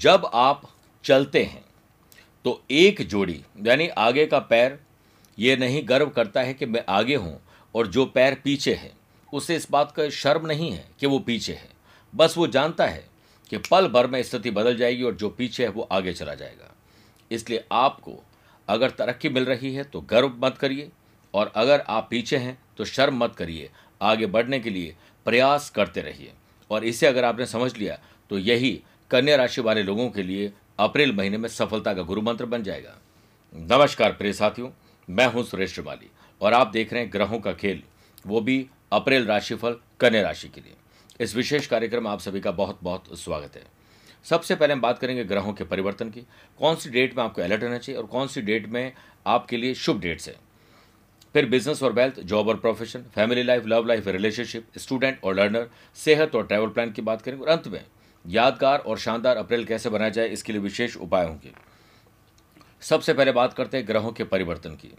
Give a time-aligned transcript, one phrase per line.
[0.00, 0.62] जब आप
[1.04, 1.64] चलते हैं
[2.44, 4.78] तो एक जोड़ी, यानी आगे का पैर,
[5.38, 7.40] ये नहीं गर्व करता है कि मैं आगे हूँ
[7.74, 8.90] और जो पैर पीछे है,
[9.32, 11.68] उसे इस बात का शर्म नहीं है कि वो पीछे है।
[12.12, 13.04] बस वो जानता है
[13.52, 16.74] कि पल भर में स्थिति बदल जाएगी और जो पीछे है, वो आगे चला जाएगा।
[17.30, 18.18] इसलिए आपको
[18.68, 20.90] अगर तरक्की मिल रही है तो गर्व मत करिए
[21.34, 23.70] और अगर आप पीछे हैं तो शर्म मत करिए।
[24.02, 24.94] आगे बढ़ने के लिए
[25.26, 26.32] प्रयास करते रहिए।
[26.70, 27.98] और इसे अगर आपने समझ लिया
[28.30, 32.46] तो यही कन्या राशि वाले लोगों के लिए अप्रैल महीने में सफलता का गुरु मंत्र
[32.46, 32.94] बन जाएगा।
[33.54, 34.68] नमस्कार प्रिय साथियों,
[35.08, 36.10] मैं हूँ सुरेश श्रीमाली
[36.40, 37.82] और आप देख रहे हैं ग्रहों का खेल,
[38.26, 40.74] वो भी अप्रैल राशिफल कन्या राशि के लिए।
[41.20, 43.62] इस विशेष कार्यक्रम में आप सभी का बहुत बहुत स्वागत है।
[44.26, 46.26] सबसे पहले हम बात करेंगे ग्रहों के परिवर्तन की,
[46.58, 48.92] कौन सी डेट में आपको अलर्ट रहना चाहिए और कौन सी डेट में
[49.26, 50.36] आपके लिए शुभ डेट्स है।
[51.34, 55.70] फिर बिज़नेस और वेल्थ, जॉब और profession, family life, love life, relationship, student और लर्नर,
[55.96, 57.84] सेहत और ट्रैवल प्लान की बात करेंगे और अंत में
[58.24, 61.52] यादगार और शानदार अप्रैल कैसे बनाया जाए, इसके लिए विशेष उपाय होंगे।
[62.82, 64.92] सबसे पहले बात करते हैं ग्रहों के परिवर्तन की।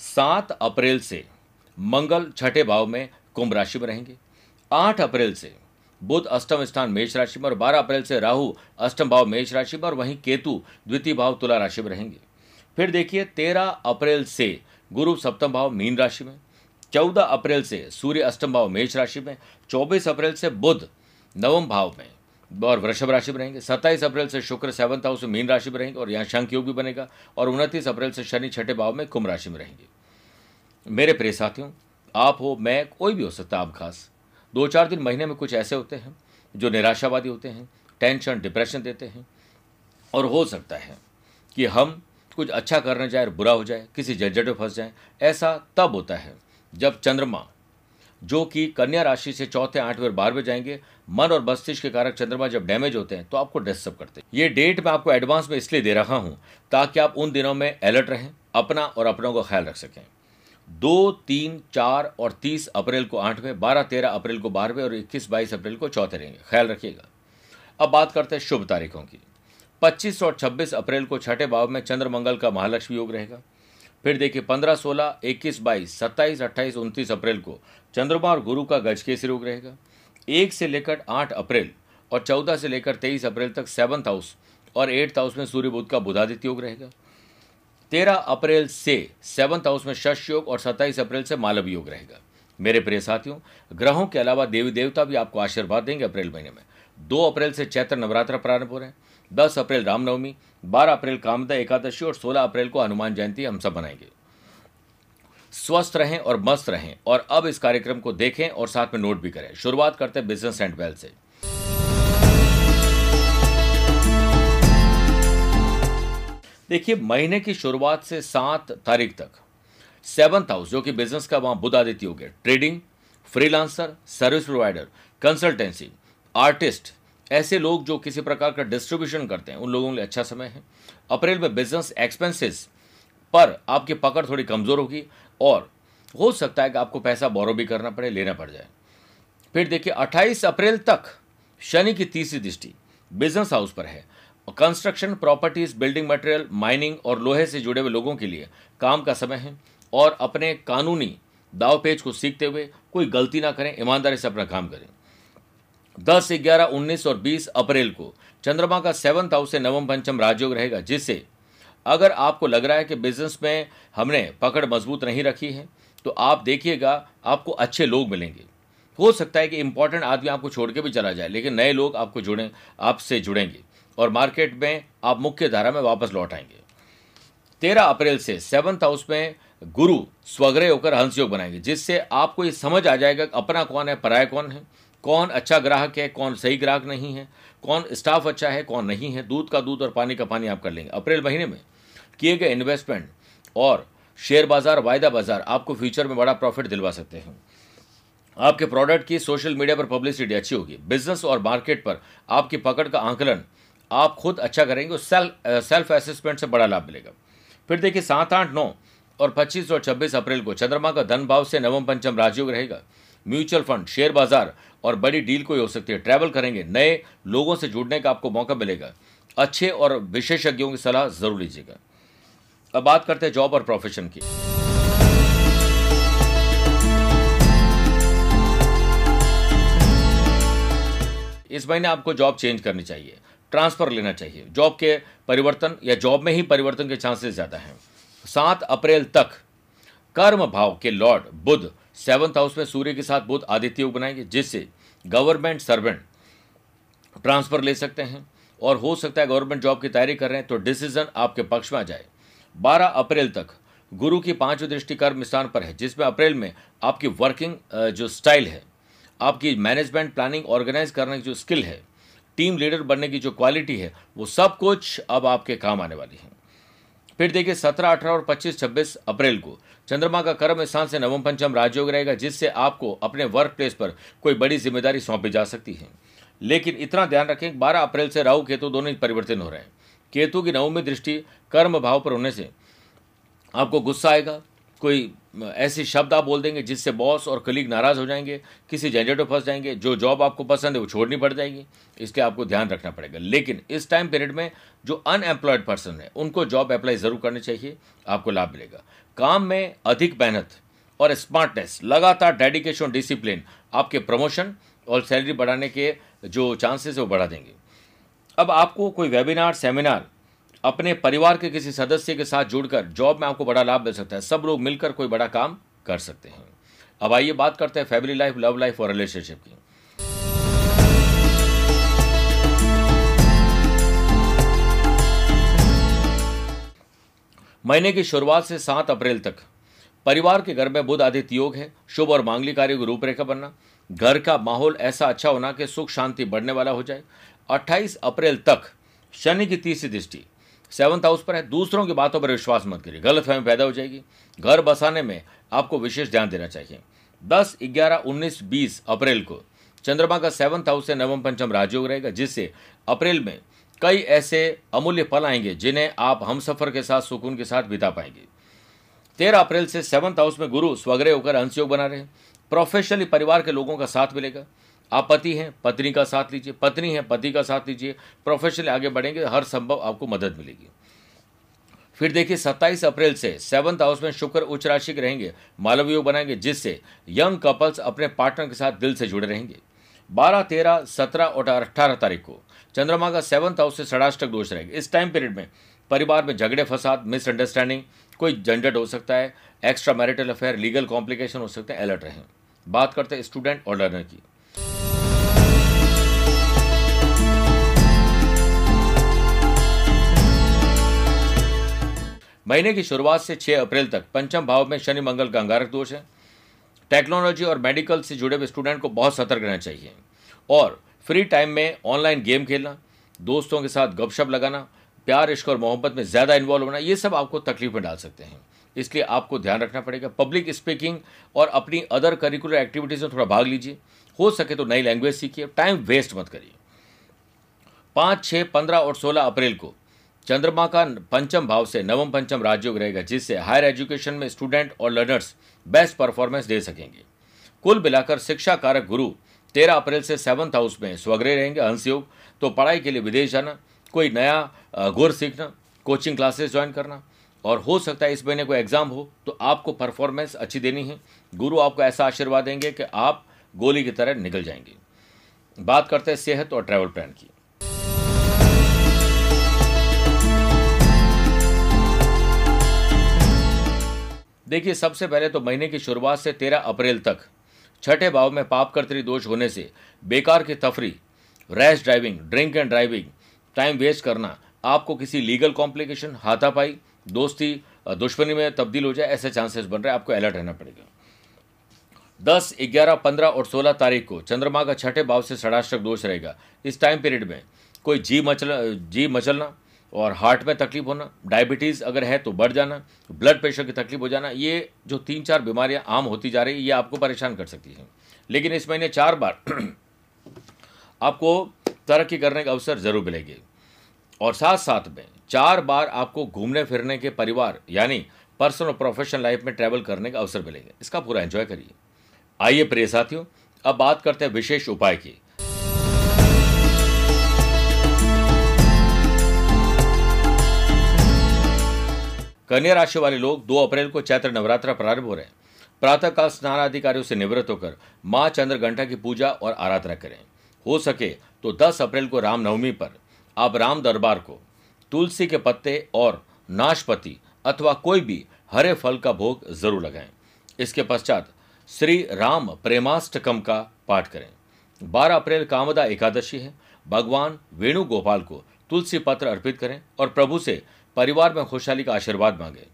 [0.00, 1.24] सात अप्रैल से
[1.78, 4.16] मंगल छठे भाव में कुंभ राशि में रहेंगे।
[4.70, 5.54] आठ अप्रैल से
[6.00, 9.76] बुध अष्टम स्थान मेष राशि में और बारह अप्रैल से राहु अष्टम भाव मेष राशि
[9.76, 12.16] में और वहीं केतु द्वितीय भाव तुला राशि में रहेंगे।
[12.76, 16.36] फिर देखिए, तेरह अप्रैल से गुरु सप्तम भाव मीन राशि में,
[16.92, 19.36] चौदह अप्रैल से सूर्य अष्टम भाव मेष राशि में,
[19.70, 20.88] चौबीस अप्रैल से बुध
[21.36, 22.06] नवम भाव में
[22.50, 25.78] और वृषभ राशि में रहेंगे। सत्ताईस अप्रैल से शुक्र, सेवंथ हाउस में मीन राशि में
[25.78, 29.06] रहेंगे और यहाँ शंख योग भी बनेगा और उनतीस अप्रैल से शनि, छठे भाव में
[29.06, 29.86] कुंभ राशि में रहेंगे।
[30.86, 31.70] मेरे प्रिय साथियों,
[32.14, 34.08] आप हो, मैं, कोई भी हो सकता आप खास।
[34.54, 36.16] दो चार दिन महीने में कुछ ऐसे होते हैं
[36.54, 37.68] जो निराशावादी होते हैं,
[38.00, 39.26] टेंशन, डिप्रेशन देते हैं
[40.14, 40.96] और हो सकता है
[41.56, 42.02] कि हम
[42.36, 45.94] कुछ अच्छा करने जाए और बुरा हो जाए, किसी झंझट में फंस जाए। ऐसा तब
[45.94, 46.36] होता है
[46.72, 47.46] जब चंद्रमा
[48.22, 52.14] जो कि कन्या राशि से चौथे आठवें और बारहवें जाएँगे। मन और मस्तिष्क के कारक
[52.14, 55.50] चंद्रमा जब डैमेज होते हैं तो आपको डिस्टर्ब करते हैं। ये डेट मैं आपको एडवांस
[55.50, 56.38] में इसलिए दे रहा हूँ
[56.72, 60.02] ताकि आप उन दिनों में अलर्ट रहें, अपना और अपनों का ख्याल रख सकें।
[60.68, 65.28] दो, तीन, चार और तीस अप्रैल को आठवें, बारह, तेरह अप्रैल को बारहवें और इक्कीस,
[65.30, 67.08] बाईस अप्रैल को चौथे रहेंगे। ख्याल रखिएगा।
[67.80, 69.20] अब बात करते हैं शुभ तारीखों की।
[69.82, 73.40] पच्चीस और छब्बीस अप्रैल को छठे भाव में चंद्र मंगल का महालक्ष्मी योग रहेगा।
[74.04, 77.58] फिर देखिए, पंद्रह सोलह, इक्कीस बाईस, सत्ताईस, अट्ठाईस, उनतीस अप्रैल को
[77.94, 79.76] चंद्रमा और गुरु का गजकेसरी योग रहेगा।
[80.28, 81.70] एक से लेकर आठ अप्रैल
[82.12, 84.36] और चौदह से लेकर तेईस अप्रैल तक सेवन्थ हाउस
[84.76, 86.90] और एट्थ हाउस में सूर्य बुद्ध का बुधादित्य योग रहेगा।
[87.90, 92.20] तेरह अप्रैल से सेवन्थ हाउस में शश योग और सत्ताईस अप्रैल से मालव योग रहेगा।
[92.60, 93.36] मेरे प्रिय साथियों,
[93.72, 96.62] ग्रहों के अलावा देवी देवता भी आपको आशीर्वाद देंगे अप्रैल महीने में।
[96.98, 98.96] दो अप्रैल से चैत्र नवरात्र प्रारंभ हो रहे हैं।
[99.32, 100.34] दस अप्रैल रामनवमी,
[100.64, 104.08] बारह अप्रैल कामदा एकादशी और सोलह अप्रैल को हनुमान जयंती हम सब बनाएँगे
[105.52, 109.20] स्वस्थ रहें और मस्त रहें और अब इस कार्यक्रम को देखें और साथ में नोट
[109.20, 111.12] भी करें। शुरुआत करते हैं बिज़नेस एंड वेल्थ से।
[116.68, 119.30] देखिए, महीने की शुरुआत से सात तारीख तक
[120.06, 122.80] सेवंथ हाउस जो कि बिज़नेस का वहाँ बुध आदित्य हो गया। Trading
[123.32, 124.86] freelancer service provider
[125.22, 125.90] consultancy
[126.34, 126.92] artist
[127.30, 130.46] ऐसे लोग जो किसी प्रकार का डिस्ट्रीब्यूशन करते हैं, उन लोगों के लिए अच्छा समय
[130.46, 130.62] है।
[131.10, 132.68] अप्रैल में बिज़नेस एक्सपेंसेस
[133.34, 135.04] पर आपकी पकड़ थोड़ी कमज़ोर होगी
[135.40, 135.70] और
[136.14, 138.66] हो सकता है कि आपको पैसा बोरो भी करना पड़े, लेना पड़ जाए।
[139.54, 141.04] फिर देखिए 28 अप्रैल तक
[141.62, 142.72] शनि की तीसरी दृष्टि
[143.10, 144.04] बिज़नेस हाउस पर है।
[144.58, 148.48] Construction properties building material mining और लोहे से जुड़े हुए लोगों के लिए
[148.80, 149.56] काम का समय है
[149.92, 151.16] और अपने कानूनी
[151.52, 154.86] दाव पेज को सीखते हुए कोई गलती ना करें, ईमानदारी से अपना काम करें।
[155.98, 158.12] दस ग्यारह उन्नीस और बीस अप्रैल को।
[158.44, 161.22] चंद्रमा का सेवंथ हाउस से नवम पंचम राजयोग रहेगा, जिससे
[161.86, 163.66] अगर आपको लग रहा है कि बिज़नेस में
[163.96, 165.66] हमने पकड़ मज़बूत नहीं रखी है
[166.04, 168.44] तो आप देखिएगा, आपको अच्छे लोग मिलेंगे।
[168.98, 171.96] हो सकता है कि इंपॉर्टेंट आदमी आपको छोड़ के भी चला जाए, लेकिन नए लोग
[171.96, 173.60] आपको जुड़े, आपसे जुड़ेंगे
[173.98, 176.56] और मार्केट में आप मुख्य धारा में वापस लौट आएँगे।
[177.62, 182.52] तेरह अप्रैल से सेवंथ हाउस में गुरु स्वग्रह होकर हंस योग बनाएँगे, जिससे आपको ये
[182.52, 184.62] समझ आ जाएगा कि अपना कौन है, पराया कौन है।
[185.04, 187.28] कौन अच्छा ग्राहक है, कौन सही ग्राहक नहीं है,
[187.64, 190.62] कौन स्टाफ अच्छा है, कौन नहीं है, दूध का दूध और पानी का पानी आप
[190.62, 191.60] कर लेंगे। अप्रैल महीने में
[192.20, 193.08] किए गए इन्वेस्टमेंट
[193.56, 193.86] और
[194.18, 197.36] शेयर बाज़ार, वायदा बाज़ार, आपको फ्यूचर में बड़ा प्रॉफिट दिलवा सकते हैं।
[198.36, 202.88] आपके प्रोडक्ट की सोशल मीडिया पर पब्लिसिटी अच्छी होगी। बिज़नेस और मार्केट पर आपकी पकड़
[202.88, 203.42] का आंकलन
[203.90, 207.10] आप खुद अच्छा करेंगे और सेल्फ सेल्फ असेसमेंट से बड़ा लाभ मिलेगा।
[207.68, 208.72] फिर देखिए सात आठ नौ
[209.20, 212.80] और पच्चीस और छब्बीस अप्रैल को चंद्रमा का धन भाव से नवम पंचम राजयोग रहेगा।
[213.28, 214.54] म्यूचुअल फंड, शेयर बाज़ार
[214.84, 218.30] और बड़ी डील कोई हो सकती है। ट्रैवल करेंगे, नए लोगों से जुड़ने का आपको
[218.30, 218.92] मौका मिलेगा।
[219.38, 221.76] अच्छे और विशेषज्ञों की सलाह ज़रूर लीजिएगा।
[222.74, 224.20] अब बात करते हैं जॉब और प्रोफेशन की।
[231.50, 233.16] इस महीने आपको जॉब चेंज करनी चाहिए,
[233.52, 234.96] ट्रांसफ़र लेना चाहिए। जॉब के
[235.28, 237.76] परिवर्तन या जॉब में ही परिवर्तन के चांसेस ज़्यादा हैं।
[238.24, 239.30] सात अप्रैल तक
[240.16, 244.24] कर्म भाव के लॉर्ड, बुध सेवंथ हाउस में सूर्य के साथ बुध आदित्य योग बनाएँगे,
[244.24, 244.66] जिससे
[245.04, 246.02] गवर्नमेंट सर्वेंट
[247.16, 248.26] ट्रांसफ़र ले सकते हैं।
[248.60, 251.72] और हो सकता है गवर्नमेंट जॉब की तैयारी कर रहे हैं तो डिसीज़न आपके पक्ष
[251.72, 252.04] में आ जाए।
[252.56, 253.54] 12 अप्रैल तक
[253.92, 256.52] गुरु की पांचवी दृष्टि कर्म स्थान पर है, जिसमें अप्रैल में
[256.82, 257.54] आपकी वर्किंग
[257.92, 258.62] जो स्टाइल है,
[259.20, 261.80] आपकी मैनेजमेंट, प्लानिंग, ऑर्गेनाइज करने की जो स्किल है,
[262.38, 266.16] टीम लीडर बनने की जो क्वालिटी है, वो सब कुछ अब आपके काम आने वाली
[266.16, 266.30] है।
[267.18, 271.22] फिर देखिए सत्रह, अठारह और पच्चीस, छब्बीस अप्रैल को। चंद्रमा का कर्म स्थान से नवम
[271.22, 275.72] पंचम राजयोग रहेगा, जिससे आपको अपने वर्क प्लेस पर कोई बड़ी ज़िम्मेदारी सौंपी जा सकती
[275.72, 275.88] है।
[276.40, 279.70] लेकिन इतना ध्यान रखें, बारह अप्रैल से राहु केतु दोनों ही परिवर्तन हो रहे हैं।
[280.12, 282.48] केतु की नवमी दृष्टि कर्म भाव पर होने से
[283.54, 284.40] आपको गुस्सा आएगा,
[284.80, 289.18] कोई ऐसे शब्द आप बोल देंगे जिससे बॉस और कलीग नाराज़ हो जाएँगे, किसी झंझट
[289.18, 291.64] में फंस जाएँगे, जो जॉब आपको पसंद है वो छोड़नी पड़ जाएगी।
[291.98, 294.50] इसके आपको ध्यान रखना पड़ेगा। लेकिन इस टाइम पीरियड में
[294.84, 297.76] जो अनएम्प्लॉयड पर्सन है, उनको जॉब अप्लाई ज़रूर करनी चाहिए,
[298.08, 298.82] आपको लाभ मिलेगा।
[299.16, 300.48] काम में अधिक मेहनत
[301.00, 303.42] और स्मार्टनेस, लगातार डेडिकेशन, डिसिप्लिन,
[303.74, 304.54] आपके प्रमोशन
[304.88, 307.52] और सैलरी बढ़ाने के जो चांसेस है वो बढ़ा देंगे।
[308.38, 310.06] अब आपको कोई वेबिनार, सेमिनार
[310.64, 314.16] अपने परिवार के किसी सदस्य के साथ जुड़कर जॉब में आपको बड़ा लाभ मिल सकता
[314.16, 316.44] है। सब लोग मिलकर कोई बड़ा काम कर सकते हैं।
[317.00, 319.50] अब आइए बात करते हैं फैमिली लाइफ लव लाइफ और रिलेशनशिप की।
[327.66, 329.36] महीने की शुरुआत से सात अप्रैल तक।
[330.06, 333.54] परिवार के घर में बुध आदित्य योग है। शुभ और मांगलिक कार्य की रूपरेखा बनना।
[333.92, 337.02] घर का माहौल ऐसा अच्छा होना कि सुख, शांति बढ़ने वाला हो जाए।
[337.50, 338.62] 28 अप्रैल तक
[339.12, 340.24] शनि की तीसरी दृष्टि।
[340.70, 343.72] सेवंथ हाउस पर है। दूसरों की बातों पर विश्वास मत करिए। गलत फहमी पैदा हो
[343.72, 344.02] जाएगी।
[344.40, 346.78] घर बसाने में आपको विशेष ध्यान देना चाहिए।
[347.24, 349.42] 10, 11, 19, 20 अप्रैल को
[349.84, 352.52] चंद्रमा का सेवंथ हाउस से नवम पंचम राजयोग रहेगा जिससे
[352.88, 353.40] अप्रैल में
[353.82, 357.90] कई ऐसे अमूल्य पल आएँगे जिन्हें आप हम सफ़र के साथ सुकून के साथ बिता
[357.90, 358.20] पाएँगे।
[359.18, 362.10] तेरह अप्रैल से सेवंथ हाउस में गुरु स्वग्रह होकर अंशयोग बना रहे हैं।
[362.50, 364.44] प्रोफेशनली परिवार के लोगों का साथ मिलेगा।
[364.92, 367.92] आप पति हैं पत्नी का साथ लीजिए पत्नी है पति का साथ लीजिए
[368.24, 370.68] प्रोफेशनली आगे बढ़ेंगे हर संभव आपको मदद मिलेगी।
[371.94, 376.04] फिर देखिए 27 अप्रैल से सेवंथ हाउस में शुक्र उच्च राशि के रहेंगे मालव योग
[376.04, 379.56] बनाएँगे जिससे यंग कपल्स अपने पार्टनर के साथ दिल से जुड़े रहेंगे।
[380.10, 382.42] 12, 13, 17 और अठारह तारीख को
[382.74, 385.48] चंद्रमा का सेवंथ हाउस से षडाष्टक दोष रहेगा। इस टाइम पीरियड में
[385.90, 387.82] परिवार में झगड़े फसाद मिसअंडरस्टैंडिंग
[388.18, 392.22] कोई झंझट हो सकता है extra marital affair legal complication हो सकते हैं अलर्ट रहें।
[392.68, 394.22] बात करते हैं स्टूडेंट और लर्नर की।
[402.48, 405.92] महीने की शुरुआत से 6 अप्रैल तक पंचम भाव में शनि मंगल का अंगारक दोष
[405.92, 406.02] है।
[406.90, 409.92] टेक्नोलॉजी और मेडिकल से जुड़े हुए स्टूडेंट को बहुत सतर्क रहना चाहिए।
[410.50, 412.76] और फ्री टाइम में ऑनलाइन गेम खेलना,
[413.20, 414.58] दोस्तों के साथ गपशप लगाना,
[415.08, 418.24] प्यार, इश्क और मोहब्बत में ज़्यादा इन्वॉल्व होना, ये सब आपको तकलीफ़ में डाल सकते
[418.24, 418.40] हैं।
[418.76, 420.98] इसलिए आपको ध्यान रखना पड़ेगा। पब्लिक स्पीकिंग
[421.34, 423.76] और अपनी अदर करिकुलर एक्टिविटीज़ में थोड़ा भाग लीजिए।
[424.18, 426.52] हो सके तो नई लैंग्वेज सीखिए। टाइम वेस्ट मत करिए।
[427.96, 429.74] पाँच छः पंद्रह और सोलह अप्रैल को
[430.28, 434.90] चंद्रमा का पंचम भाव से नवम पंचम राजयोग रहेगा, जिससे हायर एजुकेशन में स्टूडेंट और
[434.90, 435.34] लर्नर्स
[435.66, 437.04] बेस्ट परफॉर्मेंस दे सकेंगे।
[437.64, 439.08] कुल मिलाकर शिक्षा कारक गुरु
[439.54, 442.06] तेरह अप्रैल से सेवंथ हाउस में स्वग्रह रहेंगे हंस योग
[442.42, 443.56] तो पढ़ाई के लिए विदेश जाना,
[443.94, 445.52] कोई नया गुर सीखना
[445.86, 447.02] कोचिंग क्लासेस ज्वाइन करना,
[447.44, 451.00] और हो सकता है इस महीने कोई एग्ज़ाम हो तो आपको परफॉर्मेंस अच्छी देनी है।
[451.32, 453.24] गुरु आपको ऐसा आशीर्वाद देंगे कि आप
[453.54, 454.76] गोली की तरह निकल जाएँगे।
[455.58, 457.30] बात करते हैं सेहत और ट्रैवल प्लान की।
[464.48, 467.18] देखिए, सबसे पहले तो महीने की शुरुआत से तेरह अप्रैल तक।
[467.82, 469.70] छठे भाव में पाप कर्तरी दोष होने से
[470.02, 470.94] बेकार की तफरी,
[471.50, 473.04] rash driving, drink and driving,
[473.56, 476.76] time waste करना, आपको किसी लीगल कॉम्प्लिकेशन, हाथापाई,
[477.08, 477.54] दोस्ती,
[477.88, 480.86] दुश्मनी में तब्दील हो जाए, ऐसे चांसेस बन रहे आपको अलर्ट रहना पड़ेगा।
[482.20, 486.36] दस, ग्यारह, पंद्रह और सोलह तारीख को चंद्रमा का छठे भाव से षडाष्टक दोष रहेगा।
[486.64, 487.42] इस टाइम पीरियड में
[487.84, 489.56] कोई जी मचल, जी मचलना
[489.92, 494.00] और हार्ट में तकलीफ़ होना डायबिटीज़ अगर है तो बढ़ जाना ब्लड प्रेशर की तकलीफ़
[494.00, 497.34] हो जाना, ये जो तीन चार बीमारियाँ आम होती जा रही है, ये आपको परेशान
[497.36, 497.88] कर सकती हैं।
[498.30, 499.42] लेकिन इस महीने चार बार
[501.02, 501.52] आपको
[501.88, 503.36] तरक्की करने का अवसर ज़रूर मिलेगी।
[504.20, 508.06] और साथ साथ में चार बार आपको घूमने फिरने के परिवार, यानी
[508.40, 511.74] पर्सनल और प्रोफेशनल लाइफ में ट्रैवल करने का अवसर मिलेगा। इसका पूरा एंजॉय करिए।
[512.40, 513.24] आइए प्रिय साथियों,
[513.64, 515.20] अब बात करते हैं विशेष उपाय की।
[522.50, 525.32] कन्या राशि वाले लोग 2 अप्रैल को चैत्र नवरात्र प्रारंभ हो रहे हैं।
[525.82, 530.18] प्रातःकाल स्नान अधिकारियों से निवृत्त होकर माँ चंद्र घंटा की पूजा और आराधना करें।
[530.66, 531.08] हो सके
[531.44, 532.98] तो 10 अप्रैल को रामनवमी पर
[533.36, 534.38] आप राम दरबार को
[534.92, 540.08] तुलसी के पत्ते और नाशपति अथवा कोई भी हरे फल का भोग ज़रूर लगाएँ।
[540.58, 541.28] इसके पश्चात
[541.68, 544.28] श्री राम प्रेमाष्टकम का पाठ करें।
[544.80, 546.52] 12 अप्रैल कामदा एकादशी है।
[546.86, 550.62] भगवान वेणुगोपाल को तुलसी पत्र अर्पित करें और प्रभु से
[550.98, 552.66] परिवार में खुशहाली का आशीर्वाद मांगे।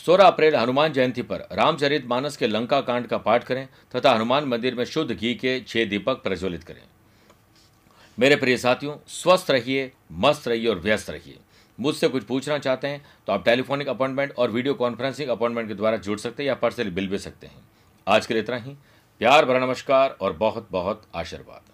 [0.00, 4.44] 16 अप्रैल हनुमान जयंती पर रामचरित मानस के लंका कांड का पाठ करें तथा हनुमान
[4.44, 6.82] मंदिर में शुद्ध घी के छह दीपक प्रज्वलित करें।
[8.18, 11.38] मेरे प्रिय साथियों, स्वस्थ रहिए, मस्त रहिए और व्यस्त रहिए।
[11.78, 15.96] मुझसे कुछ पूछना चाहते हैं तो आप टेलीफोनिक अपॉइंटमेंट और वीडियो कॉन्फ्रेंसिंग अपॉइंटमेंट के द्वारा
[15.98, 17.62] जुड़ सकते हैं या पर्सनली बिल भी सकते हैं।
[18.06, 18.76] आज के लिए इतना ही।
[19.20, 21.69] प्यार भरा नमस्कार और बहुत बहुत आशीर्वाद।